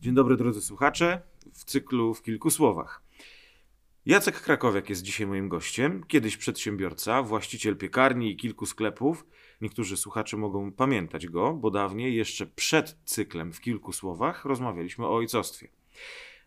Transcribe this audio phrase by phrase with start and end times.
[0.00, 1.22] Dzień dobry drodzy słuchacze,
[1.52, 3.02] w cyklu w kilku słowach.
[4.06, 9.26] Jacek Krakowiak jest dzisiaj moim gościem, kiedyś przedsiębiorca, właściciel piekarni i kilku sklepów.
[9.60, 15.16] Niektórzy słuchacze mogą pamiętać go, bo dawniej, jeszcze przed cyklem w kilku słowach, rozmawialiśmy o
[15.16, 15.68] ojcostwie.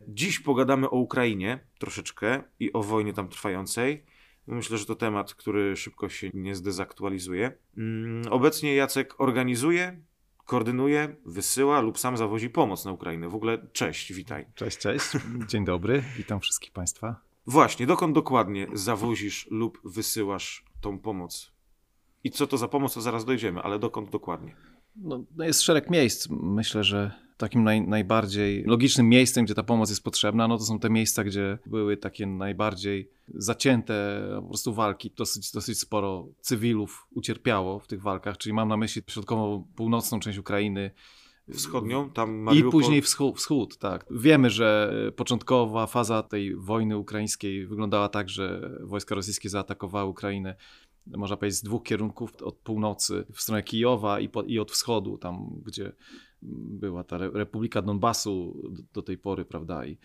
[0.07, 4.03] Dziś pogadamy o Ukrainie troszeczkę i o wojnie tam trwającej.
[4.47, 7.51] Myślę, że to temat, który szybko się nie zdezaktualizuje.
[7.77, 10.01] Mm, obecnie Jacek organizuje,
[10.45, 13.29] koordynuje, wysyła lub sam zawozi pomoc na Ukrainę.
[13.29, 14.45] W ogóle cześć, witaj.
[14.55, 15.05] Cześć, cześć.
[15.47, 16.03] Dzień dobry.
[16.17, 17.15] Witam wszystkich Państwa.
[17.47, 21.51] Właśnie, dokąd dokładnie zawozisz lub wysyłasz tą pomoc?
[22.23, 24.55] I co to za pomoc, to zaraz dojdziemy, ale dokąd dokładnie?
[24.95, 26.27] No, no jest szereg miejsc.
[26.29, 30.79] Myślę, że takim naj, najbardziej logicznym miejscem, gdzie ta pomoc jest potrzebna, no to są
[30.79, 35.11] te miejsca, gdzie były takie najbardziej zacięte po prostu walki.
[35.17, 40.37] Dosyć, dosyć sporo cywilów ucierpiało w tych walkach, czyli mam na myśli środkową, północną część
[40.37, 40.91] Ukrainy,
[41.53, 42.69] Wschodnią, tam Mariupol...
[42.69, 44.05] I później wschód, wschód, tak.
[44.11, 50.55] Wiemy, że początkowa faza tej wojny ukraińskiej wyglądała tak, że wojska rosyjskie zaatakowały Ukrainę
[51.07, 55.17] można powiedzieć, z dwóch kierunków, od północy w stronę Kijowa i, po, i od wschodu,
[55.17, 55.91] tam gdzie
[56.51, 58.61] była ta Republika Donbasu
[58.93, 59.97] do, tej pory, prawda, I,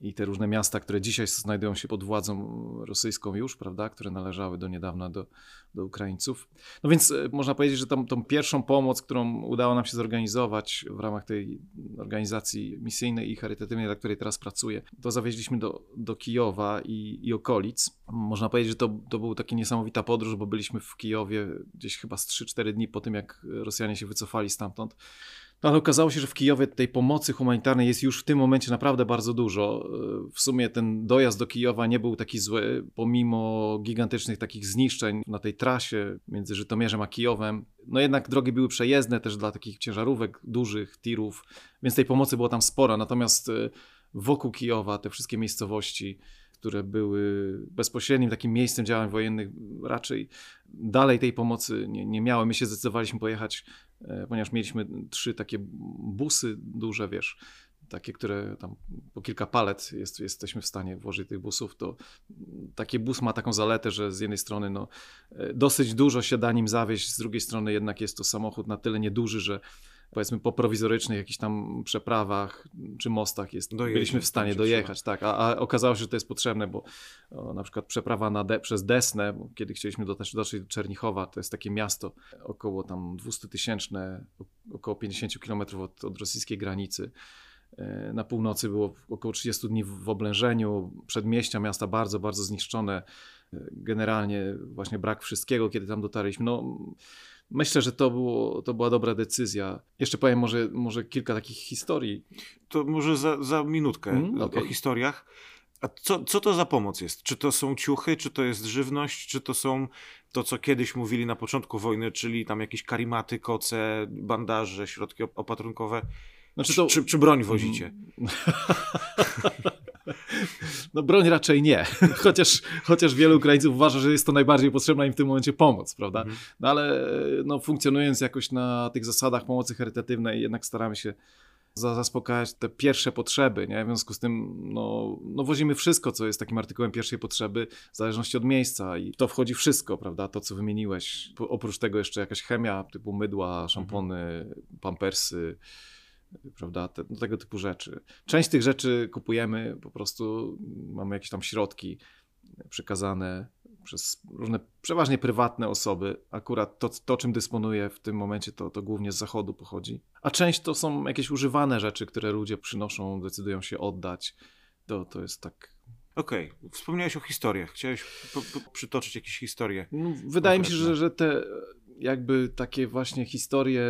[0.00, 4.58] i te różne miasta, które dzisiaj znajdują się pod władzą rosyjską już, prawda, które należały
[4.58, 5.26] do niedawna do,
[5.74, 6.48] do Ukraińców.
[6.82, 10.84] No więc e, można powiedzieć, że tą, tą pierwszą pomoc, którą udało nam się zorganizować
[10.90, 11.60] w ramach tej
[11.98, 17.32] organizacji misyjnej i charytatywnej, dla której teraz pracuję, to zawieźliśmy do, do Kijowa i, i
[17.32, 18.00] okolic.
[18.08, 22.16] Można powiedzieć, że to, to była taka niesamowita podróż, bo byliśmy w Kijowie gdzieś chyba
[22.16, 24.96] z 3-4 dni po tym, jak Rosjanie się wycofali stamtąd.
[25.62, 28.70] No ale okazało się, że w Kijowie tej pomocy humanitarnej jest już w tym momencie
[28.70, 29.69] naprawdę bardzo dużo.
[30.34, 35.38] W sumie ten dojazd do Kijowa nie był taki zły, pomimo gigantycznych takich zniszczeń na
[35.38, 37.64] tej trasie między Żytomierzem a Kijowem.
[37.86, 41.44] No jednak drogi były przejezdne też dla takich ciężarówek dużych, tirów,
[41.82, 42.96] więc tej pomocy było tam sporo.
[42.96, 43.70] Natomiast e,
[44.14, 46.18] wokół Kijowa te wszystkie miejscowości,
[46.52, 49.48] które były bezpośrednim takim miejscem działań wojennych,
[49.84, 50.28] raczej
[50.68, 52.46] dalej tej pomocy nie, nie miały.
[52.46, 53.64] My się zdecydowaliśmy pojechać
[54.04, 55.58] E, ponieważ mieliśmy trzy takie
[55.98, 57.38] busy duże, wiesz,
[57.90, 58.76] takie, które tam
[59.14, 61.96] po kilka palet jest, jesteśmy w stanie włożyć tych busów, to
[62.74, 64.88] taki bus ma taką zaletę, że z jednej strony no,
[65.32, 68.76] e, dosyć dużo się da nim zawieźć, z drugiej strony jednak jest to samochód na
[68.76, 69.60] tyle nieduży, że
[70.10, 72.68] powiedzmy po prowizorycznych jakichś tam przeprawach
[72.98, 76.28] czy mostach jest, byliśmy w stanie dojechać, tak, a, a, okazało się, że to jest
[76.28, 76.82] potrzebne, bo
[77.30, 81.40] o, na przykład przeprawa na de, przez Desnę, kiedy chcieliśmy dotrzeć, dotrzeć do Czernichowa, to
[81.40, 82.12] jest takie miasto
[82.42, 84.24] około tam 200 tysięczne,
[84.72, 87.10] około 50 kilometrów od, od rosyjskiej granicy,
[88.14, 93.02] na północy było około 30 dni w oblężeniu, przedmieścia miasta bardzo, bardzo zniszczone.
[93.54, 96.44] E, generalnie właśnie brak wszystkiego, kiedy tam dotarliśmy.
[96.44, 96.78] No,
[97.50, 99.80] Myślę, że to, było, to była dobra decyzja.
[99.98, 102.24] Jeszcze powiem może, może kilka takich historii.
[102.68, 104.62] To może za, za minutkę mm, okay.
[104.62, 105.26] o historiach.
[105.80, 107.22] A co, co to za pomoc jest?
[107.22, 109.88] Czy to są ciuchy, czy to jest żywność, czy to są
[110.32, 116.02] to, co kiedyś mówili na początku wojny, czyli tam jakieś karimaty, koce, bandaże, środki opatrunkowe?
[116.54, 116.86] Znaczy to...
[116.86, 117.92] czy, czy broń wozicie?
[120.94, 121.86] No broń raczej nie,
[122.24, 125.94] chociaż, chociaż wielu Ukraińców uważa, że jest to najbardziej potrzebna im w tym momencie pomoc,
[125.94, 126.20] prawda?
[126.20, 126.38] Mhm.
[126.60, 127.06] No ale
[127.44, 131.14] no, funkcjonując jakoś na tych zasadach pomocy charytatywnej, jednak staramy się
[131.74, 133.84] zaspokajać te pierwsze potrzeby, nie?
[133.84, 137.96] W związku z tym no, no wozimy wszystko, co jest takim artykułem pierwszej potrzeby, w
[137.96, 140.28] zależności od miejsca i to wchodzi wszystko, prawda?
[140.28, 141.32] To, co wymieniłeś.
[141.38, 145.58] Oprócz tego jeszcze jakaś chemia typu mydła, szampony, pampersy,
[146.56, 148.00] prawda, te, no, tego typu rzeczy.
[148.26, 150.56] Część tych rzeczy kupujemy, po prostu
[150.92, 151.98] mamy jakieś tam środki
[152.68, 153.46] przekazane
[153.84, 156.16] przez różne, przeważnie prywatne osoby.
[156.30, 160.00] Akurat to, to czym dysponuję w tym momencie, to, to głównie z zachodu pochodzi.
[160.22, 164.36] A część to są jakieś używane rzeczy, które ludzie przynoszą, decydują się oddać.
[164.86, 165.80] To, to jest tak
[166.14, 166.70] Okej, okay.
[166.70, 167.70] wspomniałeś o historiach.
[167.70, 168.04] Chciałeś
[168.34, 169.86] po, po, przytoczyć jakieś historie.
[169.92, 171.44] No, wydaje mi się, że, że te
[172.00, 173.84] jakby takie właśnie historie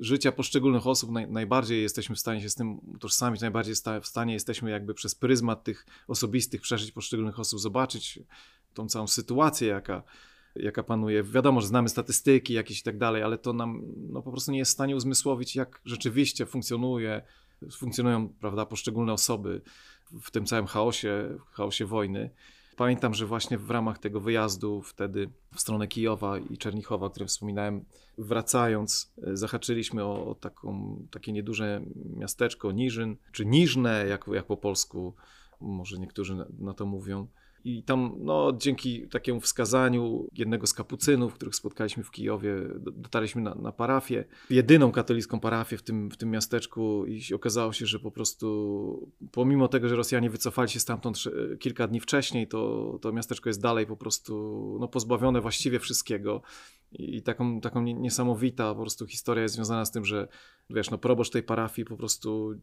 [0.00, 4.06] życia poszczególnych osób naj, najbardziej jesteśmy w stanie się z tym utożsamić, najbardziej sta, w
[4.06, 8.18] stanie jesteśmy jakby przez pryzmat tych osobistych przeżyć poszczególnych osób zobaczyć
[8.74, 10.02] tą całą sytuację, jaka,
[10.56, 11.22] jaka panuje.
[11.22, 14.58] Wiadomo, że znamy statystyki jakieś i tak dalej, ale to nam no, po prostu nie
[14.58, 17.22] jest w stanie uzmysłowić, jak rzeczywiście funkcjonuje,
[17.72, 19.60] funkcjonują prawda, poszczególne osoby
[20.22, 22.30] w tym całym chaosie, chaosie wojny.
[22.80, 27.28] Pamiętam, że właśnie w ramach tego wyjazdu wtedy w stronę Kijowa i Czernichowa, o którym
[27.28, 27.84] wspominałem,
[28.18, 31.82] wracając, e, zahaczyliśmy o, o taką, takie nieduże
[32.16, 35.14] miasteczko Niżyn, czy Niżne, jak, jak po polsku,
[35.60, 37.26] może niektórzy na, na to mówią.
[37.64, 43.54] I tam, no, dzięki takiemu wskazaniu jednego z kapucynów, których spotkaliśmy w Kijowie, dotarliśmy na,
[43.54, 48.10] na parafię, jedyną katolicką parafię w tym, w tym miasteczku i okazało się, że po
[48.10, 51.18] prostu pomimo tego, że Rosjanie wycofali się stamtąd
[51.58, 56.42] kilka dni wcześniej, to, to miasteczko jest dalej po prostu no, pozbawione właściwie wszystkiego.
[56.92, 60.28] I taką, taką niesamowita po prostu historia jest związana z tym, że
[60.70, 62.54] wiesz, no proboszcz tej parafii po prostu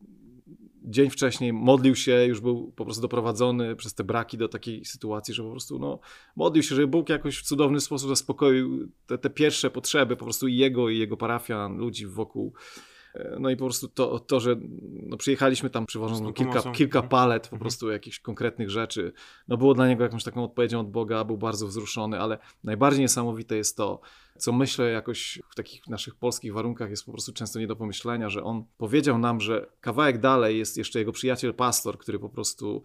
[0.88, 5.34] dzień wcześniej modlił się, już był po prostu doprowadzony przez te braki do takiej sytuacji,
[5.34, 6.00] że po prostu no,
[6.36, 10.48] modlił się, żeby Bóg jakoś w cudowny sposób zaspokoił te, te pierwsze potrzeby po prostu
[10.48, 12.54] i jego, i jego parafian, ludzi wokół.
[13.16, 14.56] E, no i po prostu to, to że
[15.10, 17.10] no przyjechaliśmy tam przywożąc no, kilka, kilka mhm.
[17.10, 17.60] palet po mhm.
[17.60, 19.14] prostu jakichś konkretnych rzeczy,
[19.48, 23.58] no było dla niego jakąś taką odpowiedzią od Boga, był bardzo wzruszony, ale najbardziej niesamowite
[23.58, 24.00] jest to,
[24.38, 28.30] co myślę jakoś w takich naszych polskich warunkach jest po prostu często nie do pomyślenia,
[28.30, 32.84] że on powiedział nam, że kawałek dalej jest jeszcze jego przyjaciel pastor, który po prostu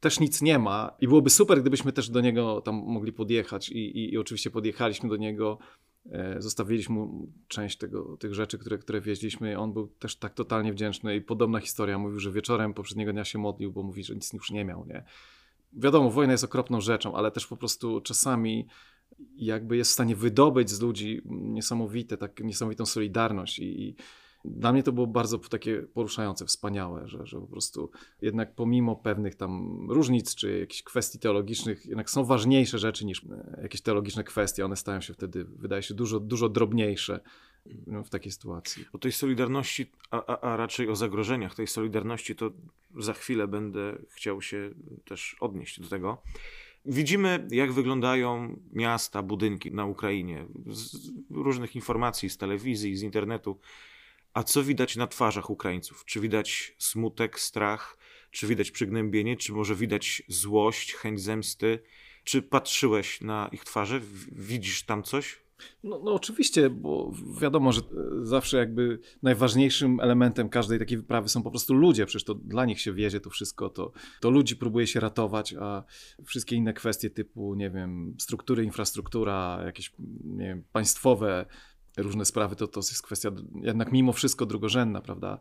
[0.00, 3.98] też nic nie ma i byłoby super, gdybyśmy też do niego tam mogli podjechać i,
[3.98, 5.58] i, i oczywiście podjechaliśmy do niego,
[6.38, 9.58] zostawiliśmy mu część tego, tych rzeczy, które, które wieźliśmy.
[9.58, 11.98] On był też tak totalnie wdzięczny i podobna historia.
[11.98, 15.04] Mówił, że wieczorem poprzedniego dnia się modlił, bo mówi, że nic już nie miał, nie?
[15.72, 18.66] Wiadomo, wojna jest okropną rzeczą, ale też po prostu czasami
[19.36, 23.96] jakby jest w stanie wydobyć z ludzi niesamowite, tak, niesamowitą solidarność i, i
[24.44, 27.90] dla mnie to było bardzo takie poruszające, wspaniałe, że, że po prostu
[28.22, 33.58] jednak pomimo pewnych tam różnic czy jakichś kwestii teologicznych, jednak są ważniejsze rzeczy niż e,
[33.62, 34.64] jakieś teologiczne kwestie.
[34.64, 37.20] One stają się wtedy, wydaje się, dużo, dużo drobniejsze
[37.86, 38.84] no, w takiej sytuacji.
[38.92, 42.50] O tej solidarności, a, a, a raczej o zagrożeniach tej solidarności, to
[42.96, 44.70] za chwilę będę chciał się
[45.04, 46.22] też odnieść do tego.
[46.86, 50.46] Widzimy, jak wyglądają miasta, budynki na Ukrainie.
[50.66, 53.58] Z różnych informacji, z telewizji, z internetu.
[54.34, 56.04] A co widać na twarzach Ukraińców?
[56.04, 57.98] Czy widać smutek, strach?
[58.30, 59.36] Czy widać przygnębienie?
[59.36, 61.78] Czy może widać złość, chęć zemsty?
[62.24, 64.00] Czy patrzyłeś na ich twarze?
[64.32, 65.44] Widzisz tam coś?
[65.84, 67.80] No, no, oczywiście, bo wiadomo, że
[68.22, 72.80] zawsze jakby najważniejszym elementem każdej takiej wyprawy są po prostu ludzie, przecież to dla nich
[72.80, 75.84] się wiezie to wszystko, to, to ludzi próbuje się ratować, a
[76.24, 79.92] wszystkie inne kwestie typu, nie wiem, struktury, infrastruktura, jakieś
[80.24, 81.46] nie wiem, państwowe
[81.96, 83.30] różne sprawy, to, to jest kwestia
[83.62, 85.38] jednak mimo wszystko drugorzędna, prawda?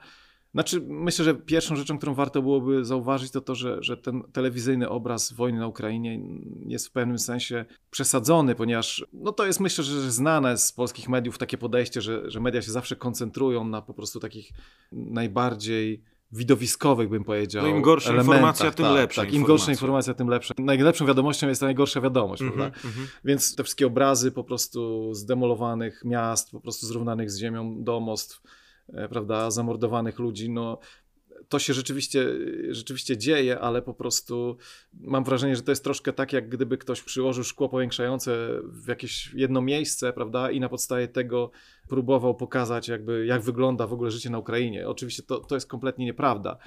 [0.53, 4.89] Znaczy, myślę, że pierwszą rzeczą, którą warto byłoby zauważyć, to to, że, że ten telewizyjny
[4.89, 6.19] obraz wojny na Ukrainie
[6.67, 11.37] jest w pewnym sensie przesadzony, ponieważ no to jest myślę, że znane z polskich mediów
[11.37, 14.51] takie podejście, że, że media się zawsze koncentrują na po prostu takich
[14.91, 17.63] najbardziej widowiskowych, bym powiedział.
[17.63, 18.35] No im gorsza elementach.
[18.35, 19.21] informacja, tym tak, lepsza.
[19.21, 20.53] Tak, im gorsza informacja, tym lepsza.
[20.57, 22.79] Najlepszą wiadomością jest ta najgorsza wiadomość, mm -hmm, prawda?
[22.83, 23.07] Mm -hmm.
[23.25, 28.41] Więc te wszystkie obrazy po prostu zdemolowanych miast, po prostu zrównanych z ziemią domostw,
[28.93, 30.79] E, prawda, zamordowanych ludzi, no
[31.49, 32.25] to się rzeczywiście,
[32.69, 34.57] rzeczywiście dzieje, ale po prostu
[34.93, 39.33] mam wrażenie, że to jest troszkę tak, jak gdyby ktoś przyłożył szkło powiększające w jakieś
[39.33, 41.51] jedno miejsce, prawda, i na podstawie tego
[41.87, 44.89] próbował pokazać, jakby, jak wygląda w ogóle życie na Ukrainie.
[44.89, 46.57] Oczywiście to, to jest kompletnie nieprawda.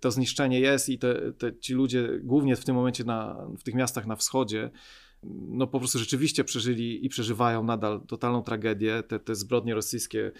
[0.00, 3.74] To zniszczenie jest i te, te, ci ludzie, głównie w tym momencie na, w tych
[3.74, 4.70] miastach na wschodzie,
[5.48, 9.02] no po prostu rzeczywiście przeżyli i przeżywają nadal totalną tragedię.
[9.02, 10.32] Te, te zbrodnie rosyjskie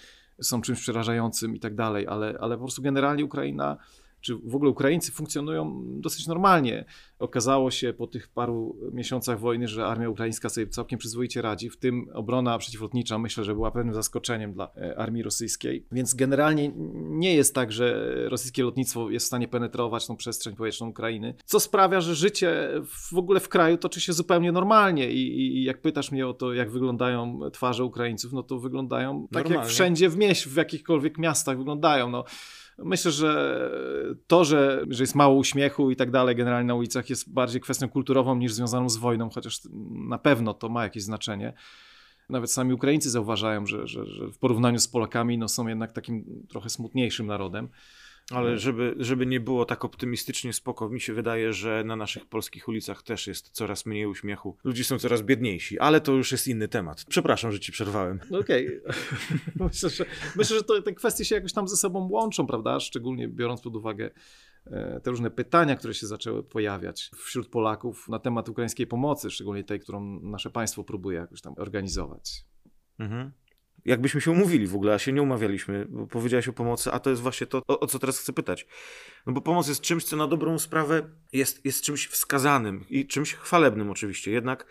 [0.42, 3.76] są czymś przerażającym i tak dalej, ale, ale po prostu generalnie Ukraina
[4.22, 6.84] czy w ogóle Ukraińcy funkcjonują dosyć normalnie.
[7.18, 11.76] Okazało się po tych paru miesiącach wojny, że armia ukraińska sobie całkiem przyzwoicie radzi, w
[11.76, 15.86] tym obrona przeciwlotnicza myślę, że była pewnym zaskoczeniem dla e, armii rosyjskiej.
[15.92, 20.88] Więc generalnie nie jest tak, że rosyjskie lotnictwo jest w stanie penetrować tą przestrzeń powietrzną
[20.88, 22.68] Ukrainy, co sprawia, że życie
[23.10, 26.52] w ogóle w kraju toczy się zupełnie normalnie i, i jak pytasz mnie o to,
[26.54, 29.56] jak wyglądają twarze Ukraińców, no to wyglądają tak normalnie.
[29.56, 32.10] jak wszędzie w mieście, w jakichkolwiek miastach wyglądają.
[32.10, 32.24] No
[32.84, 33.70] Myślę, że
[34.26, 37.88] to, że, że jest mało uśmiechu i tak dalej generalnie na ulicach jest bardziej kwestią
[37.88, 39.60] kulturową niż związaną z wojną, chociaż
[39.90, 41.52] na pewno to ma jakieś znaczenie.
[42.28, 46.46] Nawet sami Ukraińcy zauważają, że, że, że w porównaniu z Polakami no, są jednak takim
[46.48, 47.68] trochę smutniejszym narodem.
[48.32, 48.58] Ale no.
[48.58, 53.02] żeby, żeby nie było tak optymistycznie spoko, mi się wydaje, że na naszych polskich ulicach
[53.02, 54.56] też jest coraz mniej uśmiechu.
[54.64, 57.04] Ludzie są coraz biedniejsi, ale to już jest inny temat.
[57.08, 58.20] Przepraszam, że ci przerwałem.
[58.30, 58.80] No okej.
[58.80, 58.94] Okay.
[59.68, 60.04] myślę, że,
[60.36, 62.80] myślę, że to, te kwestie się jakoś tam ze sobą łączą, prawda?
[62.80, 64.10] Szczególnie biorąc pod uwagę
[64.66, 69.64] e, te różne pytania, które się zaczęły pojawiać wśród Polaków na temat ukraińskiej pomocy, szczególnie
[69.64, 72.44] tej, którą nasze państwo próbuje jakoś tam organizować.
[72.98, 73.32] Mhm
[73.84, 77.10] jakbyśmy się umówili w ogóle, a się nie umawialiśmy, bo powiedziałeś o pomocy, a to
[77.10, 78.66] jest właśnie to, o, o, co teraz chcę pytać.
[79.26, 83.34] No bo pomoc jest czymś, co na dobrą sprawę jest, jest czymś wskazanym i czymś
[83.34, 84.30] chwalebnym oczywiście.
[84.30, 84.66] Jednak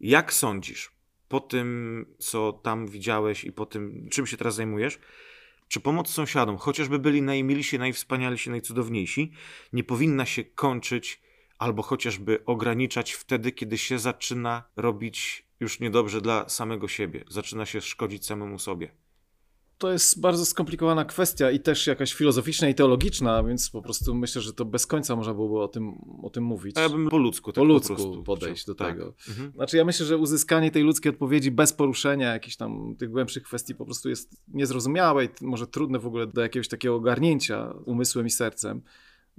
[0.00, 0.92] jak sądzisz,
[1.28, 4.98] po tym, co tam widziałeś i po tym, czym się teraz zajmujesz,
[5.68, 9.32] czy pomoc sąsiadom, chociażby byli najmilsi, najwspanialsi, najcudowniejsi,
[9.72, 11.22] nie powinna się kończyć
[11.58, 17.80] albo chociażby ograniczać wtedy, kiedy się zaczyna robić już niedobrze dla samego siebie, zaczyna się
[17.80, 18.90] szkodzić samemu sobie?
[19.78, 24.42] To jest bardzo skomplikowana kwestia i też jakaś filozoficzna i teologiczna, więc po prostu myślę,
[24.42, 26.76] że to bez końca można byłoby o tym, o tym mówić.
[26.76, 28.92] A ja bym po ludzku, tak po ludzku po podejść do Tak.
[28.92, 29.14] tego.
[29.28, 29.52] Mhm.
[29.52, 33.74] Znaczy ja myślę, że uzyskanie tej ludzkiej odpowiedzi bez poruszenia jakichś tam tych głębszych kwestii
[33.74, 38.30] po prostu jest niezrozumiałe i może trudne w ogóle do jakiegoś takiego ogarnięcia umysłem i
[38.30, 38.82] sercem.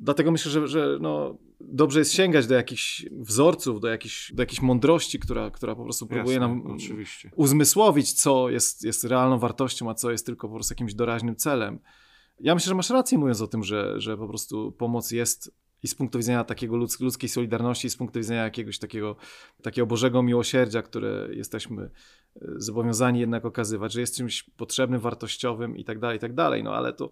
[0.02, 4.62] Dlatego myślę, że, że no, dobrze jest sięgać do jakichś wzorców, do jakichś, do jakiejś
[4.62, 7.32] mądrości, która, która po prostu próbuje Jasne, nam Oczywiście.
[7.36, 11.80] uzmysłowić, co jest, jest realną wartością, a co jest tylko po prostu jakimś doraźnym celem.
[12.40, 15.52] Ja myślę, że masz rację mówiąc o tym, że, że po prostu pomoc jest
[15.84, 19.16] i z punktu widzenia takiego ludz, ludzkiej solidarności, i z punktu widzenia jakiegoś takiego,
[19.62, 21.90] takiego Bożego miłosierdzia, które jesteśmy
[22.42, 26.64] zobowiązani jednak okazywać, że jest czymś potrzebnym, wartościowym i tak dalej, i tak dalej.
[26.64, 27.10] No ale to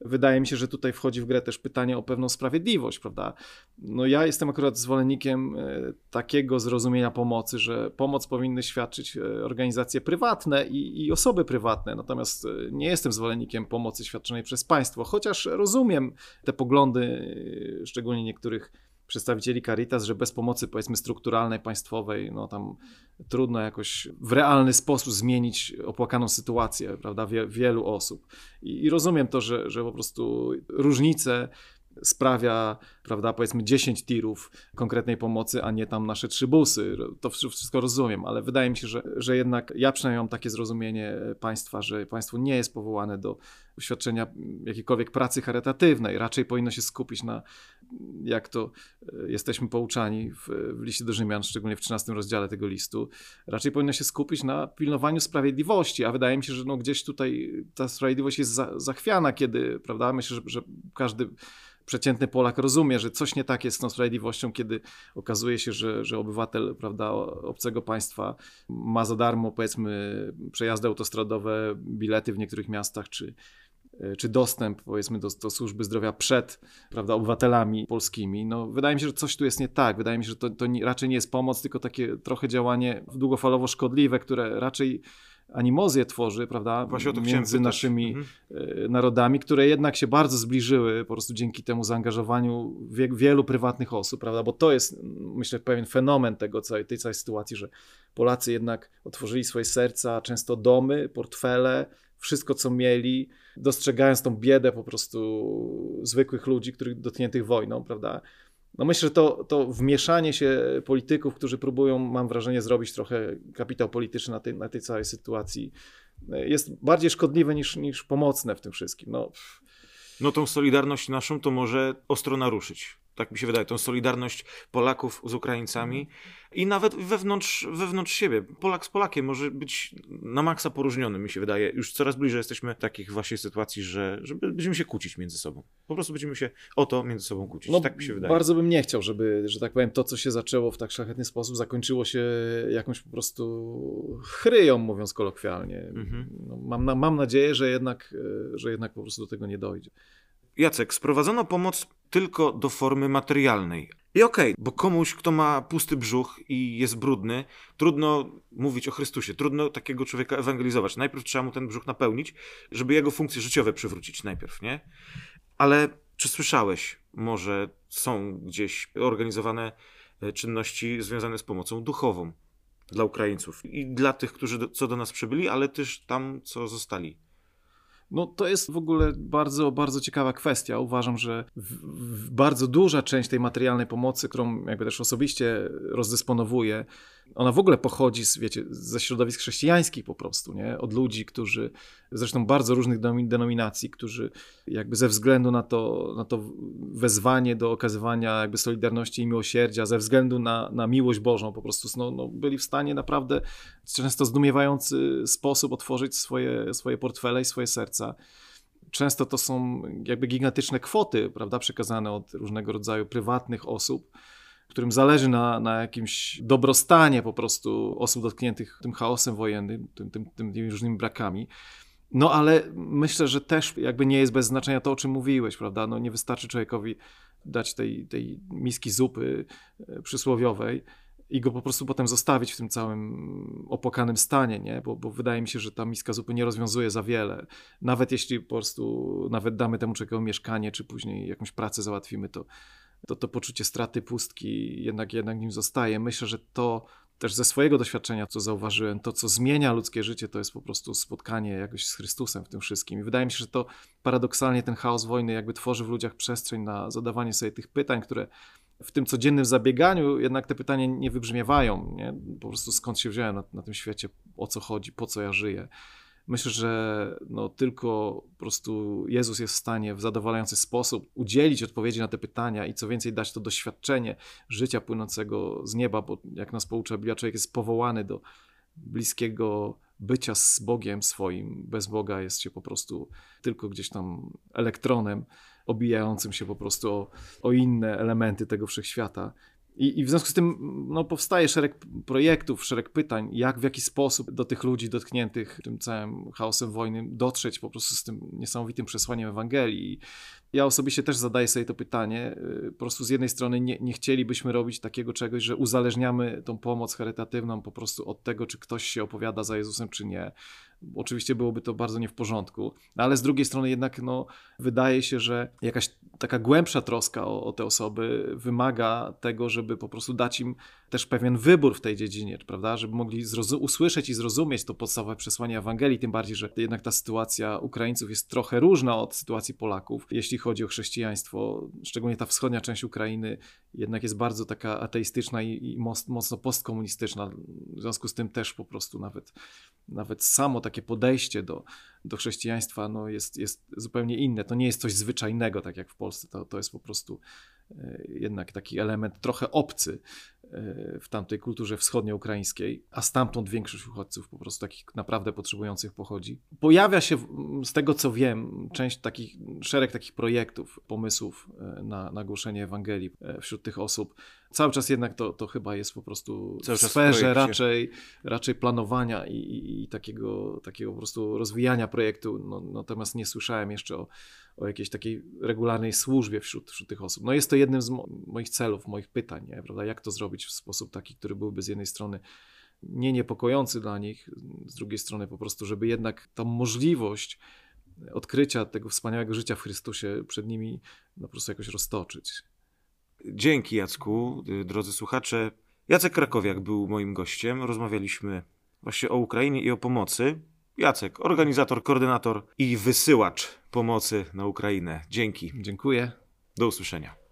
[0.00, 3.32] wydaje mi się, że tutaj wchodzi w grę też pytanie o pewną sprawiedliwość, prawda?
[3.78, 10.00] No ja jestem akurat zwolennikiem e, takiego zrozumienia pomocy, że pomoc powinny świadczyć e, organizacje
[10.00, 15.44] prywatne i, i osoby prywatne, natomiast e, nie jestem zwolennikiem pomocy świadczonej przez państwo, chociaż
[15.44, 16.12] rozumiem
[16.44, 17.36] te poglądy,
[17.86, 18.72] szczególnie niektórych
[19.06, 22.76] przedstawicieli Caritas, że bez pomocy powiedzmy strukturalnej, państwowej, no tam
[23.28, 28.26] trudno jakoś w realny sposób zmienić opłakaną sytuację, prawda, wie, wielu osób.
[28.62, 31.48] I, I rozumiem to, że, że po prostu różnice
[32.02, 36.96] sprawia, prawda, powiedzmy 10 tirów konkretnej pomocy, a nie tam nasze trzy busy.
[37.20, 41.14] To wszystko rozumiem, ale wydaje mi się, że, że jednak ja przynajmniej mam takie zrozumienie
[41.40, 43.38] państwa, że państwo nie jest powołane do
[43.80, 44.26] świadczenia
[44.64, 46.18] jakiejkolwiek pracy charytatywnej.
[46.18, 47.42] Raczej powinno się skupić na,
[48.22, 48.70] jak to
[49.12, 53.08] e, jesteśmy pouczani w, w liście do Rzymian, szczególnie w 13 rozdziale tego listu,
[53.46, 57.52] raczej powinno się skupić na pilnowaniu sprawiedliwości, a wydaje mi się, że no gdzieś tutaj
[57.74, 60.60] ta sprawiedliwość jest za, zachwiana, kiedy, prawda, myślę, że, że
[60.94, 61.28] każdy
[61.86, 64.80] przeciętny Polak rozumie, że coś nie tak jest z tą sprawiedliwością, kiedy
[65.14, 68.34] okazuje się, że, że obywatel prawda, obcego państwa
[68.68, 73.34] ma za darmo, powiedzmy, przejazdy autostradowe, bilety w niektórych miastach, czy,
[74.18, 76.60] czy dostęp, powiedzmy, do, do służby zdrowia przed
[76.90, 78.44] prawda, obywatelami polskimi.
[78.44, 79.96] No, wydaje mi się, że coś tu jest nie tak.
[79.96, 83.04] Wydaje mi się, że to, to nie, raczej nie jest pomoc, tylko takie trochę działanie
[83.14, 85.02] długofalowo szkodliwe, które raczej
[85.52, 88.92] animozję tworzy, prawda, Właśnie między naszymi mhm.
[88.92, 94.20] narodami, które jednak się bardzo zbliżyły po prostu dzięki temu zaangażowaniu wie, wielu prywatnych osób,
[94.20, 97.68] prawda, bo to jest myślę pewien fenomen tego całej, tej całej sytuacji, że
[98.14, 101.86] Polacy jednak otworzyli swoje serca, często domy, portfele,
[102.18, 108.20] wszystko co mieli, dostrzegając tą biedę po prostu zwykłych ludzi, których dotkniętych wojną, prawda,
[108.78, 113.88] no myślę, że to, to wmieszanie się polityków, którzy próbują, mam wrażenie, zrobić trochę kapitał
[113.88, 115.72] polityczny na tej, na tej całej sytuacji,
[116.28, 119.10] jest bardziej szkodliwe niż, niż pomocne w tym wszystkim.
[119.10, 119.32] No.
[120.20, 122.98] no tą solidarność naszą to może ostro naruszyć.
[123.16, 126.08] Tak mi się wydaje, tą solidarność Polaków z Ukraińcami
[126.52, 128.42] i nawet wewnątrz, wewnątrz siebie.
[128.42, 131.70] Polak z Polakiem może być na maksa poróżniony, mi się wydaje.
[131.70, 135.62] Już coraz bliżej jesteśmy takich właśnie sytuacji, że, że będziemy się kłócić między sobą.
[135.86, 137.72] Po prostu będziemy się o to między sobą kłócić.
[137.72, 138.28] No, tak mi się wydaje.
[138.28, 141.24] Bardzo bym nie chciał, żeby, że tak powiem, to, co się zaczęło w tak szlachetny
[141.24, 142.24] sposób, zakończyło się
[142.70, 145.78] jakąś po prostu chryją, mówiąc kolokwialnie.
[145.78, 146.28] Mhm.
[146.48, 148.14] No, mam, na, mam nadzieję, że jednak,
[148.54, 149.90] że jednak po prostu do tego nie dojdzie.
[150.56, 153.90] Jacek, sprowadzono pomoc tylko do formy materialnej.
[154.14, 157.44] I okej, okay, bo komuś, kto ma pusty brzuch i jest brudny,
[157.76, 160.96] trudno mówić o Chrystusie, trudno takiego człowieka ewangelizować.
[160.96, 162.34] Najpierw trzeba mu ten brzuch napełnić,
[162.72, 164.80] żeby jego funkcje życiowe przywrócić najpierw, nie?
[165.58, 169.72] Ale czy słyszałeś, może są gdzieś organizowane
[170.34, 172.32] czynności związane z pomocą duchową
[172.88, 176.68] dla Ukraińców i dla tych, którzy do, co do nas przybyli, ale też tam, co
[176.68, 177.16] zostali?
[178.10, 180.78] No to jest w ogóle bardzo, bardzo ciekawa kwestia.
[180.78, 181.74] Uważam, że w,
[182.26, 186.84] w bardzo duża część tej materialnej pomocy, którą jakby też osobiście rozdysponowuję,
[187.34, 190.78] ona w ogóle pochodzi z, wiecie, ze środowisk chrześcijańskich po prostu, nie?
[190.78, 191.70] Od ludzi, którzy,
[192.12, 194.30] zresztą bardzo różnych denominacji, którzy
[194.66, 196.40] jakby ze względu na to, na to
[196.92, 201.88] wezwanie do okazywania jakby solidarności i miłosierdzia, ze względu na, na miłość Bożą po prostu
[201.96, 203.40] no, no, byli w stanie naprawdę
[203.84, 208.14] w często zdumiewający sposób otworzyć swoje, swoje portfele i swoje serca.
[208.90, 214.10] Często to są jakby gigantyczne kwoty, prawda, przekazane od różnego rodzaju prywatnych osób,
[214.68, 220.24] którym zależy na, na jakimś dobrostanie po prostu osób dotkniętych tym chaosem wojennym, tym, tym,
[220.24, 221.48] tym, tymi różnymi brakami.
[222.12, 225.86] No ale myślę, że też jakby nie jest bez znaczenia to, o czym mówiłeś, prawda?
[225.86, 226.96] No nie wystarczy człowiekowi
[227.44, 229.44] dać tej, tej miski zupy
[230.02, 230.84] przysłowiowej
[231.30, 234.82] i go po prostu potem zostawić w tym całym opłakanym stanie, nie?
[234.84, 237.46] Bo, bo wydaje mi się, że ta miska zupy nie rozwiązuje za wiele.
[237.82, 242.44] Nawet jeśli po prostu nawet damy temu człowiekowi mieszkanie, czy później jakąś pracę załatwimy, to
[243.06, 246.00] to to poczucie straty pustki jednak, jednak nim zostaje.
[246.00, 246.86] Myślę, że to
[247.18, 250.94] też ze swojego doświadczenia, co zauważyłem, to co zmienia ludzkie życie, to jest po prostu
[250.94, 253.00] spotkanie jakoś z Chrystusem w tym wszystkim.
[253.00, 253.66] I wydaje mi się, że to
[254.02, 258.26] paradoksalnie ten chaos wojny jakby tworzy w ludziach przestrzeń na zadawanie sobie tych pytań, które
[258.82, 261.94] w tym codziennym zabieganiu jednak te pytania nie wybrzmiewają.
[261.96, 262.14] Nie?
[262.40, 265.32] Po prostu skąd się wziąłem na, na tym świecie, o co chodzi, po co ja
[265.32, 265.68] żyję.
[266.26, 272.00] Myślę, że no, tylko po prostu Jezus jest w stanie w zadowalający sposób udzielić odpowiedzi
[272.00, 274.16] na te pytania i co więcej dać to doświadczenie
[274.48, 278.20] życia płynącego z nieba, bo jak nas poucza Biblia, człowiek jest powołany do
[278.76, 281.64] bliskiego bycia z Bogiem swoim.
[281.68, 283.08] Bez Boga jest się po prostu
[283.42, 285.24] tylko gdzieś tam elektronem
[285.66, 287.10] obijającym się po prostu o,
[287.42, 289.32] o inne elementy tego wszechświata.
[289.76, 290.56] I, I, w związku z tym
[290.88, 295.78] no, powstaje szereg projektów, szereg pytań, jak w jaki sposób do tych ludzi dotkniętych tym
[295.78, 299.98] całym chaosem wojny dotrzeć po prostu z tym niesamowitym przesłaniem Ewangelii.
[300.56, 302.36] Ja osobiście też zadaję sobie to pytanie.
[302.66, 306.58] Y, po prostu z jednej strony nie, nie chcielibyśmy robić takiego czegoś, że uzależniamy tą
[306.58, 310.32] pomoc charytatywną po prostu od tego, czy ktoś się opowiada za Jezusem, czy nie.
[310.94, 314.26] Oczywiście byłoby to bardzo nie w porządku, no, ale z drugiej strony jednak no,
[314.58, 319.88] wydaje się, że jakaś taka głębsza troska o, o te osoby wymaga tego, żeby po
[319.88, 320.54] prostu dać im
[320.90, 322.76] też pewien wybór w tej dziedzinie, prawda?
[322.76, 323.24] Żeby mogli
[323.60, 328.30] usłyszeć i zrozumieć to podstawowe przesłanie Ewangelii, tym bardziej, że jednak ta sytuacja Ukraińców jest
[328.30, 331.68] trochę różna od sytuacji Polaków, jeśli chodzi o chrześcijaństwo.
[331.84, 333.38] Szczególnie ta wschodnia część Ukrainy
[333.74, 335.78] jednak jest bardzo taka ateistyczna i, i
[336.08, 337.30] mocno postkomunistyczna.
[337.76, 339.32] W związku z tym też po prostu nawet,
[339.88, 341.64] nawet samo takie podejście do,
[342.04, 344.44] do chrześcijaństwa no jest, jest zupełnie inne.
[344.44, 346.28] To nie jest coś zwyczajnego, tak jak w Polsce.
[346.28, 347.20] To, to jest po prostu
[347.70, 350.00] e, jednak taki element trochę obcy
[351.00, 356.40] w tamtej kulturze wschodnio-ukraińskiej, a stamtąd większość uchodźców po prostu takich naprawdę potrzebujących pochodzi.
[356.60, 357.16] Pojawia się,
[357.64, 361.48] z tego co wiem, część takich, szereg takich projektów, pomysłów
[361.78, 363.10] e, na, na głoszenie Ewangelii
[363.40, 364.14] wśród tych osób.
[364.56, 367.90] Cały czas jednak to, to chyba jest po prostu Cały w sferze raczej,
[368.24, 372.38] raczej planowania i, i, i, takiego, takiego po prostu rozwijania projektu.
[372.38, 374.08] No, natomiast nie słyszałem jeszcze o,
[374.56, 377.24] o jakiejś takiej regularnej służbie wśród, wśród tych osób.
[377.24, 379.62] No jest to jednym z mo moich celów, moich pytań, nie?
[379.62, 379.84] Prawda?
[379.84, 382.20] jak to zrobić w sposób taki, który byłby z jednej strony
[382.82, 384.30] nie niepokojący dla nich,
[384.66, 387.38] z drugiej strony po prostu, żeby jednak tą możliwość
[388.12, 390.80] odkrycia tego wspaniałego życia w Chrystusie przed nimi
[391.16, 392.42] no, po prostu jakoś roztoczyć.
[393.26, 395.50] Dzięki Jacku, drodzy słuchacze.
[395.88, 397.62] Jacek Krakowiak był moim gościem.
[397.62, 398.42] Rozmawialiśmy
[398.82, 400.40] właśnie o Ukrainie i o pomocy.
[400.76, 405.04] Jacek, organizator, koordynator i wysyłacz pomocy na Ukrainę.
[405.10, 405.52] Dzięki.
[405.60, 406.12] Dziękuję.
[406.56, 407.25] Do usłyszenia.